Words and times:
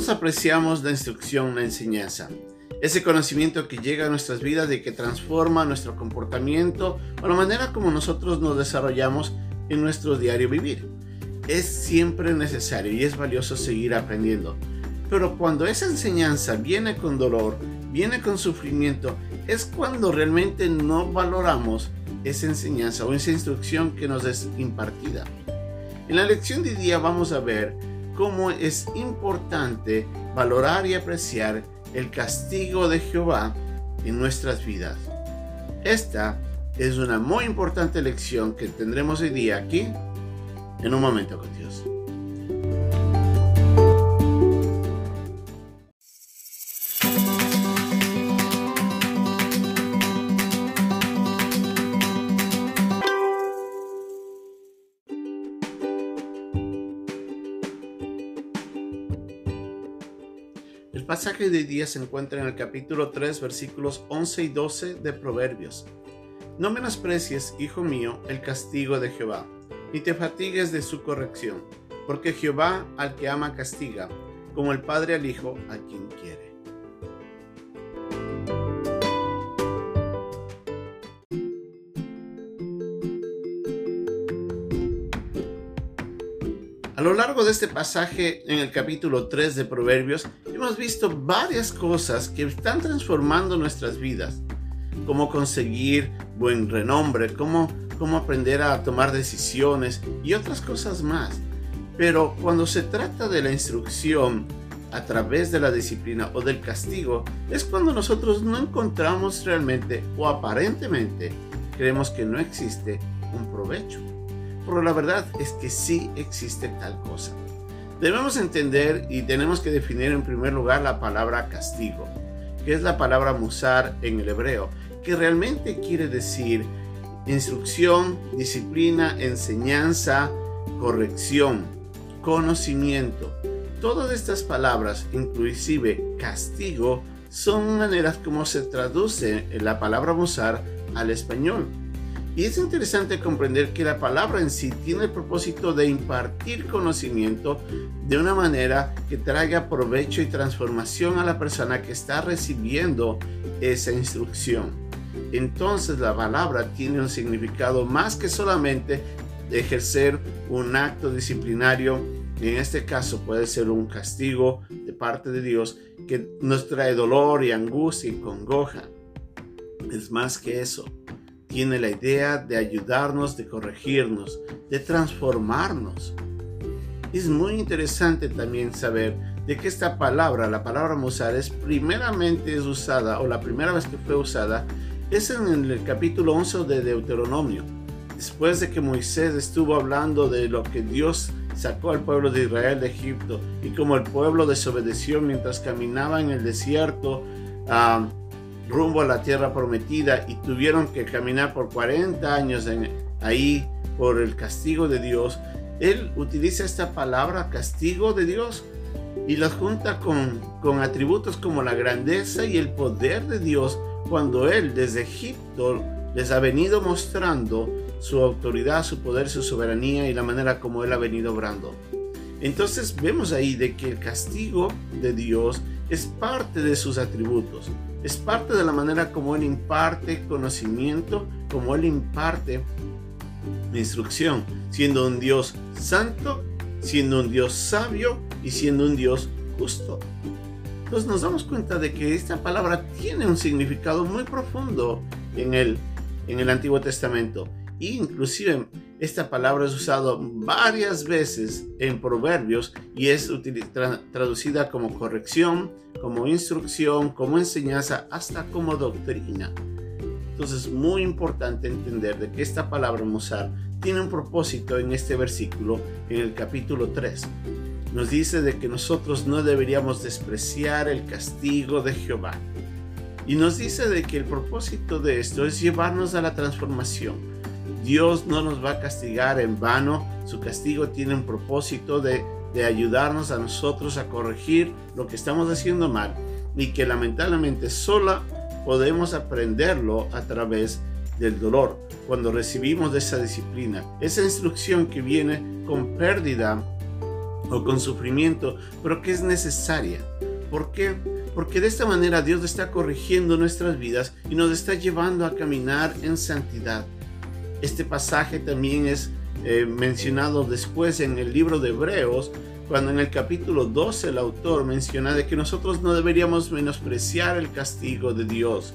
Todos 0.00 0.16
apreciamos 0.16 0.82
la 0.82 0.92
instrucción, 0.92 1.54
la 1.54 1.60
enseñanza, 1.60 2.30
ese 2.80 3.02
conocimiento 3.02 3.68
que 3.68 3.76
llega 3.76 4.06
a 4.06 4.08
nuestras 4.08 4.40
vidas 4.40 4.72
y 4.72 4.80
que 4.80 4.92
transforma 4.92 5.66
nuestro 5.66 5.94
comportamiento 5.94 6.98
o 7.20 7.28
la 7.28 7.34
manera 7.34 7.70
como 7.74 7.90
nosotros 7.90 8.40
nos 8.40 8.56
desarrollamos 8.56 9.34
en 9.68 9.82
nuestro 9.82 10.16
diario 10.16 10.48
vivir. 10.48 10.88
Es 11.48 11.66
siempre 11.66 12.32
necesario 12.32 12.90
y 12.90 13.04
es 13.04 13.18
valioso 13.18 13.58
seguir 13.58 13.94
aprendiendo. 13.94 14.56
Pero 15.10 15.36
cuando 15.36 15.66
esa 15.66 15.84
enseñanza 15.84 16.56
viene 16.56 16.96
con 16.96 17.18
dolor, 17.18 17.58
viene 17.92 18.22
con 18.22 18.38
sufrimiento, 18.38 19.16
es 19.48 19.66
cuando 19.66 20.12
realmente 20.12 20.70
no 20.70 21.12
valoramos 21.12 21.90
esa 22.24 22.46
enseñanza 22.46 23.04
o 23.04 23.12
esa 23.12 23.32
instrucción 23.32 23.94
que 23.94 24.08
nos 24.08 24.24
es 24.24 24.48
impartida. 24.56 25.26
En 26.08 26.16
la 26.16 26.24
lección 26.24 26.62
de 26.62 26.74
día 26.74 26.96
vamos 26.96 27.32
a 27.32 27.40
ver 27.40 27.89
cómo 28.16 28.50
es 28.50 28.86
importante 28.94 30.06
valorar 30.34 30.86
y 30.86 30.94
apreciar 30.94 31.62
el 31.94 32.10
castigo 32.10 32.88
de 32.88 33.00
Jehová 33.00 33.54
en 34.04 34.18
nuestras 34.18 34.64
vidas. 34.64 34.96
Esta 35.84 36.38
es 36.78 36.98
una 36.98 37.18
muy 37.18 37.44
importante 37.44 38.00
lección 38.02 38.54
que 38.54 38.68
tendremos 38.68 39.20
hoy 39.20 39.30
día 39.30 39.56
aquí 39.56 39.88
en 40.82 40.94
un 40.94 41.00
momento 41.00 41.38
con 41.38 41.52
Dios. 41.56 41.84
Pasaje 61.20 61.50
de 61.50 61.64
día 61.64 61.86
se 61.86 61.98
encuentra 61.98 62.40
en 62.40 62.46
el 62.46 62.54
capítulo 62.54 63.10
3, 63.10 63.42
versículos 63.42 64.06
11 64.08 64.42
y 64.42 64.48
12 64.48 64.94
de 64.94 65.12
Proverbios. 65.12 65.84
No 66.58 66.70
menosprecies, 66.70 67.54
hijo 67.58 67.84
mío, 67.84 68.22
el 68.26 68.40
castigo 68.40 68.98
de 68.98 69.10
Jehová, 69.10 69.46
ni 69.92 70.00
te 70.00 70.14
fatigues 70.14 70.72
de 70.72 70.80
su 70.80 71.02
corrección, 71.02 71.62
porque 72.06 72.32
Jehová 72.32 72.86
al 72.96 73.16
que 73.16 73.28
ama 73.28 73.54
castiga, 73.54 74.08
como 74.54 74.72
el 74.72 74.80
Padre 74.80 75.14
al 75.14 75.26
Hijo 75.26 75.58
a 75.68 75.76
quien 75.76 76.08
quiere. 76.22 76.54
A 86.96 87.02
lo 87.02 87.12
largo 87.12 87.44
de 87.44 87.50
este 87.50 87.66
pasaje 87.68 88.42
en 88.50 88.58
el 88.58 88.70
capítulo 88.70 89.28
3 89.28 89.54
de 89.54 89.64
Proverbios, 89.66 90.26
hemos 90.70 90.78
visto 90.78 91.10
varias 91.10 91.72
cosas 91.72 92.28
que 92.28 92.44
están 92.44 92.80
transformando 92.80 93.56
nuestras 93.56 93.98
vidas. 93.98 94.40
Cómo 95.04 95.28
conseguir 95.28 96.12
buen 96.38 96.70
renombre, 96.70 97.34
cómo, 97.34 97.68
cómo 97.98 98.18
aprender 98.18 98.62
a 98.62 98.84
tomar 98.84 99.10
decisiones 99.10 100.00
y 100.22 100.34
otras 100.34 100.60
cosas 100.60 101.02
más. 101.02 101.40
Pero 101.98 102.36
cuando 102.40 102.68
se 102.68 102.82
trata 102.82 103.26
de 103.26 103.42
la 103.42 103.50
instrucción 103.50 104.46
a 104.92 105.04
través 105.06 105.50
de 105.50 105.58
la 105.58 105.72
disciplina 105.72 106.30
o 106.34 106.40
del 106.40 106.60
castigo, 106.60 107.24
es 107.50 107.64
cuando 107.64 107.92
nosotros 107.92 108.42
no 108.42 108.56
encontramos 108.56 109.44
realmente 109.44 110.04
o 110.16 110.28
aparentemente 110.28 111.32
creemos 111.76 112.10
que 112.10 112.24
no 112.24 112.38
existe 112.38 113.00
un 113.34 113.50
provecho 113.50 113.98
pero 114.66 114.82
la 114.82 114.92
verdad 114.92 115.26
es 115.40 115.50
que 115.54 115.68
sí 115.68 116.10
existe 116.14 116.68
tal 116.78 117.00
cosa. 117.02 117.32
Debemos 118.00 118.38
entender 118.38 119.06
y 119.10 119.22
tenemos 119.22 119.60
que 119.60 119.70
definir 119.70 120.12
en 120.12 120.22
primer 120.22 120.54
lugar 120.54 120.80
la 120.80 121.00
palabra 121.00 121.48
castigo, 121.50 122.08
que 122.64 122.72
es 122.72 122.80
la 122.80 122.96
palabra 122.96 123.34
musar 123.34 123.94
en 124.00 124.20
el 124.20 124.28
hebreo, 124.30 124.70
que 125.04 125.16
realmente 125.16 125.80
quiere 125.80 126.08
decir 126.08 126.64
instrucción, 127.26 128.18
disciplina, 128.38 129.14
enseñanza, 129.18 130.30
corrección, 130.80 131.66
conocimiento. 132.22 133.30
Todas 133.82 134.12
estas 134.12 134.42
palabras, 134.42 135.06
inclusive 135.12 136.02
castigo, 136.18 137.02
son 137.28 137.78
maneras 137.78 138.16
como 138.24 138.46
se 138.46 138.62
traduce 138.62 139.46
la 139.60 139.78
palabra 139.78 140.14
musar 140.14 140.62
al 140.94 141.10
español. 141.10 141.66
Y 142.40 142.46
es 142.46 142.56
interesante 142.56 143.20
comprender 143.20 143.74
que 143.74 143.84
la 143.84 143.98
palabra 143.98 144.40
en 144.40 144.48
sí 144.48 144.70
tiene 144.70 145.04
el 145.04 145.10
propósito 145.10 145.74
de 145.74 145.84
impartir 145.84 146.68
conocimiento 146.68 147.60
de 148.08 148.16
una 148.16 148.34
manera 148.34 148.94
que 149.10 149.18
traiga 149.18 149.68
provecho 149.68 150.22
y 150.22 150.24
transformación 150.24 151.18
a 151.18 151.24
la 151.26 151.38
persona 151.38 151.82
que 151.82 151.92
está 151.92 152.22
recibiendo 152.22 153.18
esa 153.60 153.92
instrucción. 153.92 154.70
Entonces 155.32 155.98
la 155.98 156.16
palabra 156.16 156.72
tiene 156.72 157.02
un 157.02 157.10
significado 157.10 157.84
más 157.84 158.16
que 158.16 158.30
solamente 158.30 159.02
ejercer 159.50 160.18
un 160.48 160.74
acto 160.76 161.12
disciplinario. 161.12 162.00
En 162.40 162.56
este 162.56 162.86
caso 162.86 163.20
puede 163.20 163.46
ser 163.46 163.68
un 163.68 163.84
castigo 163.84 164.62
de 164.70 164.94
parte 164.94 165.30
de 165.30 165.42
Dios 165.42 165.76
que 166.08 166.26
nos 166.40 166.68
trae 166.70 166.94
dolor 166.94 167.44
y 167.44 167.52
angustia 167.52 168.08
y 168.08 168.14
congoja. 168.14 168.84
Es 169.92 170.10
más 170.10 170.38
que 170.38 170.62
eso 170.62 170.86
tiene 171.50 171.80
la 171.80 171.90
idea 171.90 172.38
de 172.38 172.56
ayudarnos, 172.56 173.36
de 173.36 173.48
corregirnos, 173.48 174.40
de 174.70 174.78
transformarnos. 174.78 176.14
Es 177.12 177.28
muy 177.28 177.54
interesante 177.54 178.28
también 178.28 178.72
saber 178.72 179.16
de 179.48 179.56
que 179.56 179.66
esta 179.66 179.98
palabra, 179.98 180.48
la 180.48 180.62
palabra 180.62 180.94
Musar, 180.94 181.34
es 181.34 181.50
primeramente 181.50 182.54
es 182.54 182.62
usada, 182.62 183.18
o 183.18 183.26
la 183.26 183.40
primera 183.40 183.72
vez 183.72 183.86
que 183.86 183.98
fue 183.98 184.14
usada, 184.14 184.64
es 185.10 185.30
en 185.30 185.48
el 185.48 185.82
capítulo 185.82 186.34
11 186.34 186.64
de 186.64 186.82
Deuteronomio. 186.82 187.64
Después 188.14 188.60
de 188.60 188.70
que 188.70 188.80
Moisés 188.80 189.34
estuvo 189.34 189.74
hablando 189.74 190.28
de 190.28 190.48
lo 190.48 190.62
que 190.62 190.82
Dios 190.82 191.32
sacó 191.56 191.90
al 191.90 192.00
pueblo 192.00 192.30
de 192.30 192.44
Israel 192.44 192.78
de 192.78 192.86
Egipto 192.86 193.40
y 193.60 193.70
como 193.70 193.96
el 193.96 194.04
pueblo 194.04 194.46
desobedeció 194.46 195.20
mientras 195.20 195.58
caminaba 195.58 196.20
en 196.20 196.30
el 196.30 196.44
desierto, 196.44 197.24
uh, 197.66 198.19
rumbo 198.70 199.00
a 199.00 199.06
la 199.06 199.22
tierra 199.22 199.52
prometida 199.52 200.24
y 200.28 200.36
tuvieron 200.36 200.88
que 200.88 201.04
caminar 201.04 201.52
por 201.52 201.68
40 201.68 202.34
años 202.34 202.68
ahí 203.20 203.68
por 203.98 204.20
el 204.22 204.36
castigo 204.36 204.88
de 204.88 204.98
Dios, 204.98 205.38
él 205.80 206.10
utiliza 206.16 206.64
esta 206.64 206.92
palabra 206.92 207.50
castigo 207.50 208.12
de 208.12 208.24
Dios 208.24 208.64
y 209.26 209.36
la 209.36 209.50
junta 209.50 209.98
con, 209.98 210.40
con 210.62 210.80
atributos 210.80 211.36
como 211.36 211.62
la 211.62 211.74
grandeza 211.74 212.44
y 212.44 212.56
el 212.56 212.70
poder 212.70 213.26
de 213.26 213.38
Dios 213.38 213.78
cuando 214.08 214.50
él 214.50 214.74
desde 214.74 215.02
Egipto 215.02 215.82
les 216.14 216.30
ha 216.30 216.40
venido 216.40 216.80
mostrando 216.80 217.68
su 218.00 218.20
autoridad, 218.20 218.84
su 218.84 219.00
poder, 219.00 219.28
su 219.28 219.42
soberanía 219.42 220.08
y 220.08 220.14
la 220.14 220.22
manera 220.22 220.60
como 220.60 220.84
él 220.84 220.92
ha 220.92 220.96
venido 220.96 221.32
obrando. 221.32 221.74
Entonces 222.40 222.96
vemos 222.96 223.32
ahí 223.32 223.54
de 223.54 223.76
que 223.76 223.88
el 223.88 223.98
castigo 223.98 224.68
de 225.00 225.12
Dios 225.12 225.60
es 225.90 226.06
parte 226.06 226.62
de 226.62 226.74
sus 226.74 226.96
atributos, 226.98 227.70
es 228.02 228.16
parte 228.16 228.54
de 228.54 228.64
la 228.64 228.72
manera 228.72 229.12
como 229.12 229.36
Él 229.36 229.44
imparte 229.44 230.24
conocimiento, 230.26 231.26
como 231.50 231.74
Él 231.74 231.84
imparte 231.84 232.62
instrucción, 233.72 234.44
siendo 234.70 235.06
un 235.06 235.20
Dios 235.20 235.54
santo, 235.78 236.42
siendo 236.80 237.20
un 237.20 237.30
Dios 237.30 237.52
sabio 237.52 238.18
y 238.42 238.50
siendo 238.50 238.84
un 238.84 238.96
Dios 238.96 239.28
justo. 239.58 240.00
Entonces 240.84 241.08
nos 241.08 241.22
damos 241.22 241.44
cuenta 241.44 241.78
de 241.78 241.92
que 241.92 242.14
esta 242.14 242.42
palabra 242.42 242.84
tiene 243.00 243.26
un 243.26 243.36
significado 243.36 244.04
muy 244.04 244.24
profundo 244.24 245.02
en 245.36 245.54
el, 245.54 245.78
en 246.26 246.40
el 246.40 246.50
Antiguo 246.50 246.80
Testamento. 246.80 247.46
Inclusive 247.80 248.66
esta 248.98 249.30
palabra 249.30 249.64
es 249.64 249.72
usada 249.72 250.14
varias 250.20 251.04
veces 251.04 251.66
en 251.78 251.98
Proverbios 251.98 252.74
y 252.94 253.08
es 253.08 253.30
traducida 254.12 254.68
como 254.68 254.98
corrección, 254.98 255.70
como 256.02 256.26
instrucción, 256.26 257.08
como 257.08 257.38
enseñanza, 257.38 258.06
hasta 258.10 258.44
como 258.52 258.76
doctrina. 258.76 259.50
Entonces 260.32 260.66
es 260.66 260.72
muy 260.72 261.02
importante 261.02 261.68
entender 261.68 262.18
de 262.18 262.30
que 262.30 262.42
esta 262.42 262.68
palabra 262.68 263.02
Musar 263.02 263.50
tiene 263.80 264.02
un 264.02 264.10
propósito 264.10 264.78
en 264.78 264.92
este 264.92 265.16
versículo, 265.16 265.80
en 266.10 266.20
el 266.20 266.34
capítulo 266.34 266.88
3. 266.88 267.22
Nos 267.94 268.10
dice 268.10 268.42
de 268.42 268.58
que 268.58 268.68
nosotros 268.68 269.26
no 269.26 269.42
deberíamos 269.42 270.02
despreciar 270.02 270.86
el 270.86 271.06
castigo 271.06 271.80
de 271.80 271.94
Jehová. 271.94 272.34
Y 273.26 273.36
nos 273.36 273.56
dice 273.56 273.88
de 273.88 274.02
que 274.02 274.18
el 274.18 274.24
propósito 274.26 274.98
de 274.98 275.18
esto 275.18 275.46
es 275.46 275.62
llevarnos 275.62 276.14
a 276.14 276.20
la 276.20 276.34
transformación 276.34 277.39
Dios 277.84 278.26
no 278.26 278.42
nos 278.42 278.64
va 278.64 278.72
a 278.72 278.80
castigar 278.80 279.40
en 279.40 279.58
vano. 279.58 280.06
Su 280.26 280.40
castigo 280.40 280.88
tiene 280.88 281.14
un 281.14 281.24
propósito 281.24 282.00
de, 282.00 282.24
ayudarnos 282.64 283.30
a 283.30 283.38
nosotros 283.38 283.96
a 283.96 284.08
corregir 284.08 284.72
lo 284.96 285.06
que 285.06 285.16
estamos 285.16 285.50
haciendo 285.50 285.88
mal 285.88 286.14
y 286.56 286.72
que 286.72 286.84
lamentablemente 286.84 287.70
solo 287.70 288.20
podemos 288.64 289.14
aprenderlo 289.14 290.08
a 290.12 290.22
través 290.22 290.80
del 291.18 291.38
dolor. 291.38 291.78
Cuando 292.08 292.32
recibimos 292.32 292.94
esa 292.94 293.18
disciplina, 293.18 293.84
esa 294.00 294.22
instrucción 294.22 294.86
que 294.86 295.00
viene 295.00 295.64
con 295.66 295.96
pérdida 295.96 296.62
o 297.50 297.62
con 297.62 297.78
sufrimiento, 297.78 298.56
pero 298.82 299.00
que 299.00 299.12
es 299.12 299.22
necesaria. 299.22 300.00
¿Por 300.50 300.72
qué? 300.72 300.96
Porque 301.34 301.60
de 301.60 301.68
esta 301.68 301.86
manera 301.86 302.22
Dios 302.22 302.42
está 302.44 302.72
corrigiendo 302.72 303.36
nuestras 303.36 303.78
vidas 303.78 304.12
y 304.28 304.34
nos 304.34 304.50
está 304.50 304.74
llevando 304.74 305.24
a 305.24 305.36
caminar 305.36 305.94
en 306.02 306.16
santidad. 306.16 306.84
Este 307.62 307.84
pasaje 307.84 308.38
también 308.38 308.86
es 308.86 309.10
eh, 309.44 309.66
mencionado 309.66 310.44
después 310.44 311.00
en 311.00 311.18
el 311.18 311.32
libro 311.32 311.58
de 311.58 311.70
Hebreos, 311.70 312.30
cuando 312.68 312.90
en 312.90 312.98
el 312.98 313.10
capítulo 313.10 313.64
12 313.64 314.10
el 314.10 314.18
autor 314.18 314.64
menciona 314.64 315.14
de 315.14 315.26
que 315.26 315.36
nosotros 315.36 315.82
no 315.82 315.92
deberíamos 315.92 316.52
menospreciar 316.52 317.36
el 317.36 317.50
castigo 317.50 318.14
de 318.14 318.24
Dios. 318.24 318.74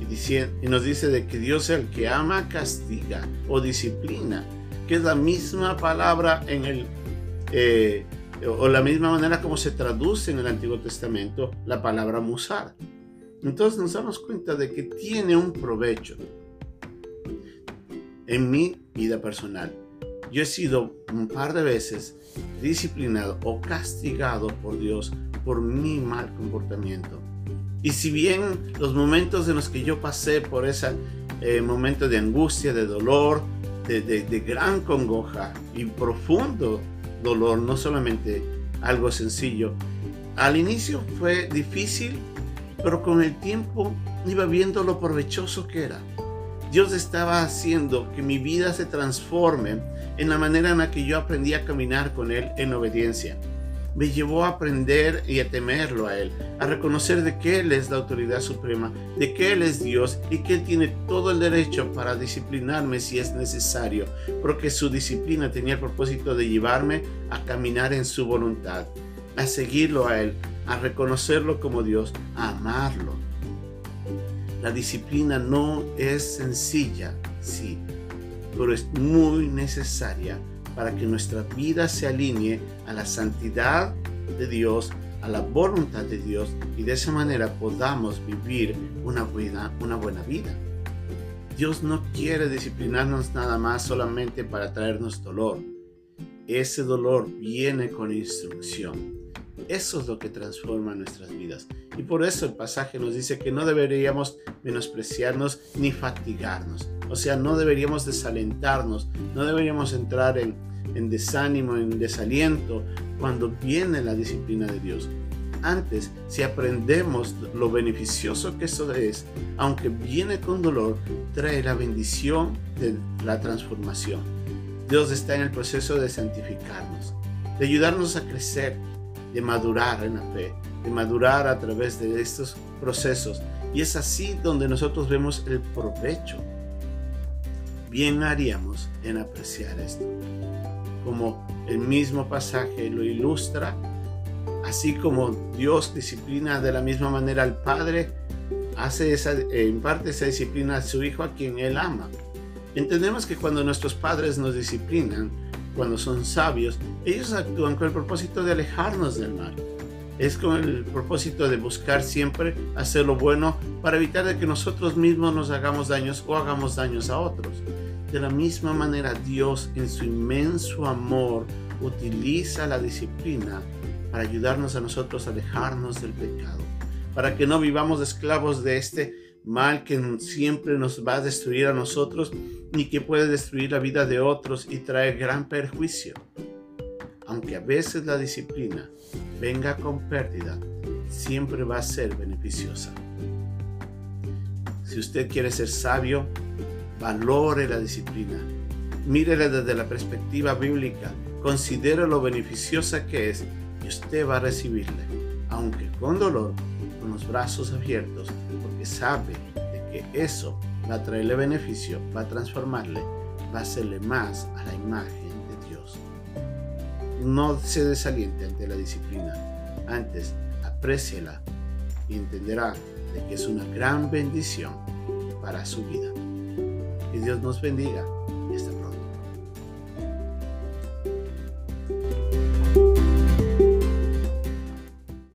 Y, 0.00 0.66
nos 0.68 0.84
dice 0.84 1.08
de 1.08 1.26
que 1.26 1.38
Dios 1.38 1.70
es 1.70 1.80
el 1.80 1.86
que 1.88 2.08
ama, 2.08 2.48
castiga 2.48 3.26
o 3.48 3.60
disciplina, 3.60 4.44
que 4.86 4.94
es 4.94 5.02
la 5.02 5.14
misma 5.14 5.76
palabra 5.76 6.42
en 6.46 6.64
el 6.64 6.86
eh, 7.52 8.04
o 8.46 8.68
la 8.68 8.82
misma 8.82 9.10
manera 9.10 9.42
como 9.42 9.56
se 9.56 9.72
traduce 9.72 10.30
en 10.30 10.38
el 10.38 10.46
Antiguo 10.46 10.78
Testamento 10.78 11.50
la 11.66 11.82
palabra 11.82 12.20
musar. 12.20 12.74
Entonces 13.42 13.78
nos 13.78 13.92
damos 13.92 14.18
cuenta 14.18 14.54
de 14.54 14.72
que 14.72 14.84
tiene 14.84 15.36
un 15.36 15.52
provecho 15.52 16.16
en 18.28 18.50
mi 18.50 18.76
vida 18.94 19.20
personal. 19.20 19.74
Yo 20.30 20.42
he 20.42 20.46
sido 20.46 20.94
un 21.12 21.26
par 21.26 21.54
de 21.54 21.62
veces 21.62 22.14
disciplinado 22.62 23.38
o 23.42 23.60
castigado 23.60 24.48
por 24.62 24.78
Dios 24.78 25.12
por 25.44 25.60
mi 25.60 25.98
mal 25.98 26.32
comportamiento. 26.34 27.18
Y 27.82 27.90
si 27.90 28.10
bien 28.10 28.72
los 28.78 28.94
momentos 28.94 29.48
en 29.48 29.54
los 29.54 29.68
que 29.68 29.82
yo 29.82 30.00
pasé 30.00 30.40
por 30.40 30.66
ese 30.66 30.88
eh, 31.40 31.62
momento 31.62 32.08
de 32.08 32.18
angustia, 32.18 32.72
de 32.72 32.86
dolor, 32.86 33.42
de, 33.86 34.02
de 34.02 34.40
gran 34.40 34.82
congoja 34.82 35.54
y 35.74 35.86
profundo 35.86 36.80
dolor, 37.22 37.58
no 37.58 37.76
solamente 37.78 38.42
algo 38.82 39.10
sencillo. 39.10 39.72
Al 40.36 40.58
inicio 40.58 41.00
fue 41.18 41.48
difícil, 41.48 42.18
pero 42.82 43.02
con 43.02 43.22
el 43.22 43.34
tiempo 43.40 43.94
iba 44.26 44.44
viendo 44.44 44.84
lo 44.84 45.00
provechoso 45.00 45.66
que 45.66 45.84
era. 45.84 46.00
Dios 46.70 46.92
estaba 46.92 47.42
haciendo 47.42 48.12
que 48.12 48.22
mi 48.22 48.38
vida 48.38 48.72
se 48.72 48.84
transforme 48.84 49.78
en 50.16 50.28
la 50.28 50.38
manera 50.38 50.70
en 50.70 50.78
la 50.78 50.90
que 50.90 51.04
yo 51.04 51.18
aprendí 51.18 51.54
a 51.54 51.64
caminar 51.64 52.14
con 52.14 52.30
Él 52.30 52.50
en 52.56 52.72
obediencia 52.72 53.36
me 53.98 54.10
llevó 54.10 54.44
a 54.44 54.50
aprender 54.50 55.24
y 55.26 55.40
a 55.40 55.50
temerlo 55.50 56.06
a 56.06 56.16
Él, 56.16 56.30
a 56.60 56.66
reconocer 56.66 57.24
de 57.24 57.36
que 57.38 57.58
Él 57.58 57.72
es 57.72 57.90
la 57.90 57.96
autoridad 57.96 58.40
suprema, 58.40 58.92
de 59.18 59.34
que 59.34 59.52
Él 59.52 59.62
es 59.62 59.82
Dios 59.82 60.20
y 60.30 60.38
que 60.38 60.54
Él 60.54 60.62
tiene 60.62 60.94
todo 61.08 61.32
el 61.32 61.40
derecho 61.40 61.92
para 61.92 62.14
disciplinarme 62.14 63.00
si 63.00 63.18
es 63.18 63.32
necesario, 63.32 64.04
porque 64.40 64.70
su 64.70 64.88
disciplina 64.88 65.50
tenía 65.50 65.74
el 65.74 65.80
propósito 65.80 66.36
de 66.36 66.48
llevarme 66.48 67.02
a 67.28 67.42
caminar 67.44 67.92
en 67.92 68.04
su 68.04 68.26
voluntad, 68.26 68.86
a 69.36 69.46
seguirlo 69.46 70.06
a 70.06 70.20
Él, 70.20 70.34
a 70.68 70.78
reconocerlo 70.78 71.58
como 71.58 71.82
Dios, 71.82 72.12
a 72.36 72.50
amarlo. 72.50 73.27
La 74.62 74.72
disciplina 74.72 75.38
no 75.38 75.84
es 75.96 76.36
sencilla, 76.36 77.14
sí, 77.40 77.78
pero 78.56 78.74
es 78.74 78.86
muy 78.98 79.46
necesaria 79.48 80.36
para 80.74 80.94
que 80.94 81.06
nuestra 81.06 81.42
vida 81.42 81.88
se 81.88 82.08
alinee 82.08 82.60
a 82.86 82.92
la 82.92 83.06
santidad 83.06 83.94
de 84.38 84.48
Dios, 84.48 84.90
a 85.22 85.28
la 85.28 85.40
voluntad 85.40 86.04
de 86.04 86.18
Dios 86.18 86.50
y 86.76 86.82
de 86.82 86.92
esa 86.92 87.12
manera 87.12 87.52
podamos 87.54 88.20
vivir 88.26 88.74
una 89.04 89.22
buena, 89.22 89.72
una 89.80 89.96
buena 89.96 90.22
vida. 90.22 90.56
Dios 91.56 91.82
no 91.82 92.04
quiere 92.12 92.48
disciplinarnos 92.48 93.34
nada 93.34 93.58
más 93.58 93.82
solamente 93.84 94.44
para 94.44 94.72
traernos 94.72 95.22
dolor. 95.22 95.58
Ese 96.46 96.82
dolor 96.82 97.28
viene 97.28 97.90
con 97.90 98.12
instrucción. 98.12 99.17
Eso 99.66 100.00
es 100.00 100.06
lo 100.06 100.18
que 100.18 100.28
transforma 100.28 100.94
nuestras 100.94 101.30
vidas. 101.30 101.66
Y 101.96 102.02
por 102.02 102.24
eso 102.24 102.46
el 102.46 102.54
pasaje 102.54 102.98
nos 102.98 103.14
dice 103.14 103.38
que 103.38 103.50
no 103.50 103.66
deberíamos 103.66 104.38
menospreciarnos 104.62 105.60
ni 105.76 105.92
fatigarnos. 105.92 106.88
O 107.08 107.16
sea, 107.16 107.36
no 107.36 107.56
deberíamos 107.56 108.06
desalentarnos, 108.06 109.08
no 109.34 109.44
deberíamos 109.44 109.92
entrar 109.92 110.38
en, 110.38 110.54
en 110.94 111.10
desánimo, 111.10 111.76
en 111.76 111.98
desaliento, 111.98 112.84
cuando 113.18 113.50
viene 113.50 114.02
la 114.02 114.14
disciplina 114.14 114.66
de 114.66 114.80
Dios. 114.80 115.08
Antes, 115.62 116.10
si 116.28 116.42
aprendemos 116.42 117.34
lo 117.54 117.70
beneficioso 117.70 118.56
que 118.58 118.66
eso 118.66 118.92
es, 118.92 119.24
aunque 119.56 119.88
viene 119.88 120.38
con 120.38 120.62
dolor, 120.62 120.96
trae 121.34 121.62
la 121.62 121.74
bendición 121.74 122.56
de 122.78 122.94
la 123.24 123.40
transformación. 123.40 124.20
Dios 124.88 125.10
está 125.10 125.34
en 125.34 125.42
el 125.42 125.50
proceso 125.50 125.98
de 125.98 126.08
santificarnos, 126.08 127.12
de 127.58 127.66
ayudarnos 127.66 128.16
a 128.16 128.22
crecer, 128.22 128.76
de 129.32 129.40
madurar 129.40 130.04
en 130.04 130.16
la 130.16 130.22
fe, 130.32 130.52
de 130.82 130.90
madurar 130.90 131.46
a 131.46 131.58
través 131.58 132.00
de 132.00 132.20
estos 132.20 132.56
procesos. 132.80 133.42
Y 133.74 133.82
es 133.82 133.96
así 133.96 134.38
donde 134.42 134.68
nosotros 134.68 135.08
vemos 135.08 135.44
el 135.46 135.60
provecho. 135.60 136.38
Bien 137.90 138.22
haríamos 138.22 138.88
en 139.02 139.18
apreciar 139.18 139.78
esto 139.80 140.04
como 141.08 141.46
el 141.66 141.78
mismo 141.78 142.28
pasaje 142.28 142.90
lo 142.90 143.02
ilustra, 143.02 143.74
así 144.66 144.94
como 144.94 145.30
Dios 145.56 145.94
disciplina 145.94 146.60
de 146.60 146.70
la 146.70 146.82
misma 146.82 147.08
manera 147.08 147.44
al 147.44 147.56
Padre, 147.62 148.10
hace 148.76 149.14
esa, 149.14 149.32
en 149.32 149.80
parte 149.80 150.10
esa 150.10 150.26
disciplina 150.26 150.76
a 150.76 150.82
su 150.82 151.02
Hijo 151.02 151.22
a 151.22 151.32
quien 151.34 151.58
Él 151.58 151.78
ama. 151.78 152.10
Entendemos 152.74 153.24
que 153.24 153.36
cuando 153.36 153.64
nuestros 153.64 153.94
padres 153.94 154.36
nos 154.36 154.54
disciplinan, 154.54 155.30
cuando 155.78 155.96
son 155.96 156.24
sabios, 156.24 156.76
ellos 157.04 157.32
actúan 157.32 157.76
con 157.76 157.86
el 157.86 157.92
propósito 157.92 158.42
de 158.42 158.50
alejarnos 158.50 159.16
del 159.20 159.32
mal. 159.32 159.54
Es 160.18 160.36
con 160.36 160.56
el 160.56 160.84
propósito 160.84 161.48
de 161.48 161.56
buscar 161.56 162.02
siempre 162.02 162.56
hacer 162.74 163.06
lo 163.06 163.14
bueno 163.14 163.56
para 163.80 163.96
evitar 163.96 164.24
de 164.24 164.36
que 164.36 164.46
nosotros 164.46 164.96
mismos 164.96 165.32
nos 165.32 165.50
hagamos 165.50 165.86
daños 165.86 166.24
o 166.26 166.36
hagamos 166.36 166.74
daños 166.74 167.10
a 167.10 167.20
otros. 167.20 167.62
De 168.10 168.18
la 168.18 168.28
misma 168.28 168.72
manera, 168.72 169.14
Dios 169.14 169.70
en 169.76 169.88
su 169.88 170.04
inmenso 170.04 170.84
amor 170.84 171.46
utiliza 171.80 172.66
la 172.66 172.80
disciplina 172.80 173.62
para 174.10 174.24
ayudarnos 174.24 174.74
a 174.74 174.80
nosotros 174.80 175.28
a 175.28 175.30
alejarnos 175.30 176.02
del 176.02 176.10
pecado, 176.10 176.58
para 177.14 177.36
que 177.36 177.46
no 177.46 177.60
vivamos 177.60 178.00
esclavos 178.00 178.64
de 178.64 178.78
este 178.78 179.27
mal 179.48 179.82
que 179.82 179.98
siempre 180.18 180.78
nos 180.78 181.06
va 181.06 181.16
a 181.16 181.20
destruir 181.22 181.66
a 181.68 181.72
nosotros 181.72 182.30
ni 182.72 182.90
que 182.90 183.00
puede 183.00 183.26
destruir 183.26 183.72
la 183.72 183.78
vida 183.78 184.04
de 184.04 184.20
otros 184.20 184.68
y 184.70 184.78
traer 184.78 185.16
gran 185.16 185.48
perjuicio. 185.48 186.14
Aunque 187.26 187.56
a 187.56 187.60
veces 187.60 188.04
la 188.04 188.18
disciplina 188.18 188.90
venga 189.40 189.76
con 189.76 190.06
pérdida, 190.10 190.58
siempre 191.08 191.64
va 191.64 191.78
a 191.78 191.82
ser 191.82 192.14
beneficiosa. 192.14 192.92
Si 194.84 194.98
usted 194.98 195.30
quiere 195.30 195.50
ser 195.50 195.68
sabio, 195.68 196.26
valore 197.00 197.66
la 197.66 197.78
disciplina. 197.78 198.38
Mírela 199.06 199.48
desde 199.48 199.74
la 199.74 199.88
perspectiva 199.88 200.54
bíblica, 200.54 201.10
considere 201.42 202.06
lo 202.06 202.20
beneficiosa 202.20 203.06
que 203.06 203.30
es 203.30 203.44
y 203.82 203.88
usted 203.88 204.26
va 204.26 204.36
a 204.36 204.40
recibirle, 204.40 205.04
aunque 205.48 205.90
con 205.98 206.18
dolor, 206.18 206.52
con 207.00 207.12
los 207.12 207.26
brazos 207.26 207.72
abiertos, 207.72 208.28
porque 208.78 208.86
sabe 208.86 209.32
de 209.54 209.82
que 209.90 210.22
eso 210.22 210.56
va 210.88 210.96
a 210.96 211.02
traerle 211.02 211.34
beneficio, 211.34 212.00
va 212.16 212.20
a 212.20 212.28
transformarle, 212.28 213.00
va 213.52 213.58
a 213.58 213.62
hacerle 213.62 213.98
más 213.98 214.46
a 214.56 214.64
la 214.64 214.74
imagen 214.74 215.32
de 215.48 215.68
Dios. 215.68 215.98
No 217.24 217.58
se 217.58 217.84
desaliente 217.84 218.44
ante 218.44 218.68
la 218.68 218.76
disciplina, 218.76 219.34
antes 219.88 220.32
apréciela 220.64 221.40
y 222.08 222.14
entenderá 222.14 222.72
de 223.14 223.26
que 223.28 223.34
es 223.34 223.48
una 223.48 223.64
gran 223.64 224.12
bendición 224.12 224.74
para 225.42 225.66
su 225.66 225.84
vida. 225.84 226.12
Que 227.10 227.18
Dios 227.18 227.40
nos 227.42 227.60
bendiga. 227.60 228.04